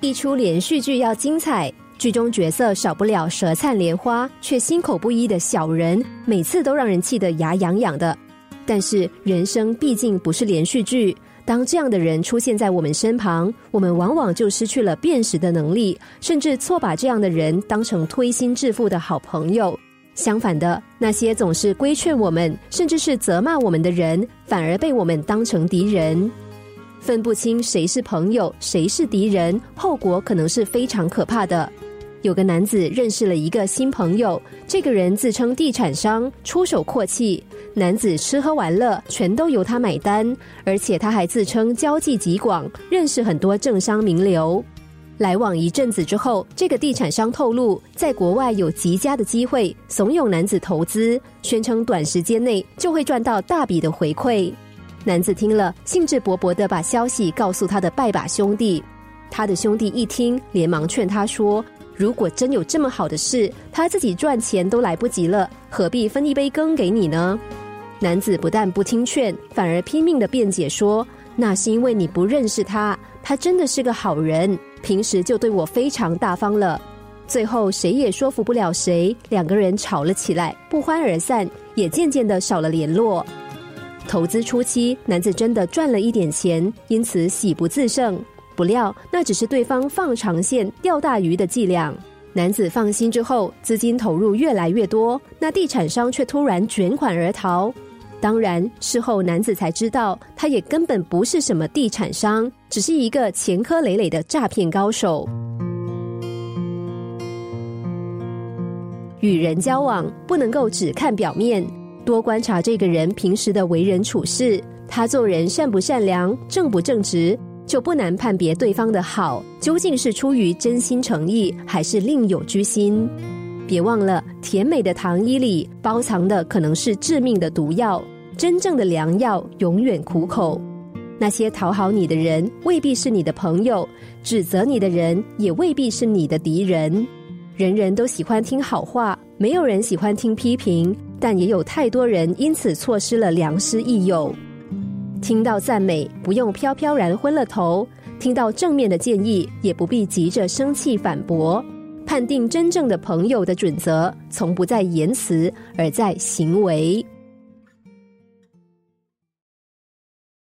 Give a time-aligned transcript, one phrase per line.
[0.00, 8.16] 一出连续剧要精彩，剧中角色少不了舌灿莲花却心口不一的小人，每次都让人气得牙痒痒的。
[8.64, 19.76] 但是人生毕竟不是连续剧，当这样的人出现在我们身旁，我们往往就失去了辨识的能力，甚至错把这样的人当成推心置腹的好朋友。
[20.14, 26.30] 相反的，那些总是规劝我们，甚至是责骂我们的人，反而被我们当成敌人。
[27.00, 31.70] 分不清谁是朋友，谁是敌人，后果可能是非常可怕的。
[32.22, 37.42] 有个男子认识了一个新朋友，这个人自称地产商，出手阔气。
[37.74, 44.62] 男子吃喝玩乐全都由他买单，而且他还自称交际极广，认识很多政商名流。
[45.16, 54.52] 来往一阵子之后，这个地产商透露，在国外有极佳的机会，怂恿男子投资，宣称短时间内就会赚到大笔的回馈。
[55.04, 58.82] 男子听了，兴致勃勃的把消息告诉他的拜把兄弟。
[59.30, 61.64] 他的兄弟一听，连忙劝他说。
[61.94, 67.38] 如果真有这么好的事，他自己赚钱都来不及了，何必分一杯羹给你呢？
[67.98, 71.04] 男子不但不听劝，反而拼命的辩解说
[71.34, 76.80] ：“那是因为你不认识他，他真的是个好人，平时就对我非常大方了。”
[77.26, 83.26] 最后谁也说服不了谁，两个人吵了起来，不欢而散，也渐渐的少了联络。
[84.08, 88.18] 投资初期，男子真的赚了一点钱，因此喜不自胜。
[88.56, 91.94] 不料，那只是对方放长线钓大鱼的伎俩。
[92.32, 97.72] 男子放心之后，资金投入越来越多，那地产商却突然卷款而逃。
[98.18, 105.28] 当然，事后男子才知道，他也根本不是什么地产商，只是一个前科累累的诈骗高手。
[109.20, 111.64] 与人交往，不能够只看表面，
[112.08, 117.38] 多观察这个人平时的为人处事，他做人善不善良，正不正直。
[117.66, 123.06] 就不难判别对方的好究竟是出于真心诚意，还是另有居心。
[123.66, 128.02] 别忘了，甜美的糖衣里包藏的可能是致命的毒药。
[128.38, 130.58] 真正的良药永远苦口。
[131.18, 133.86] 那些讨好你的人未必是你的朋友，
[134.22, 137.06] 指责你的人也未必是你的敌人。
[137.58, 144.32] 人人都喜欢听好话，没有人喜欢听批评，但也有太多人因此错失了良师益友。
[145.20, 147.84] 听到赞美，不用飘飘然昏了头；
[148.20, 151.60] 听到正面的建议，也不必急着生气反驳。
[152.06, 157.04] 判定真正的朋友的准则，从不在言辞，而在行为。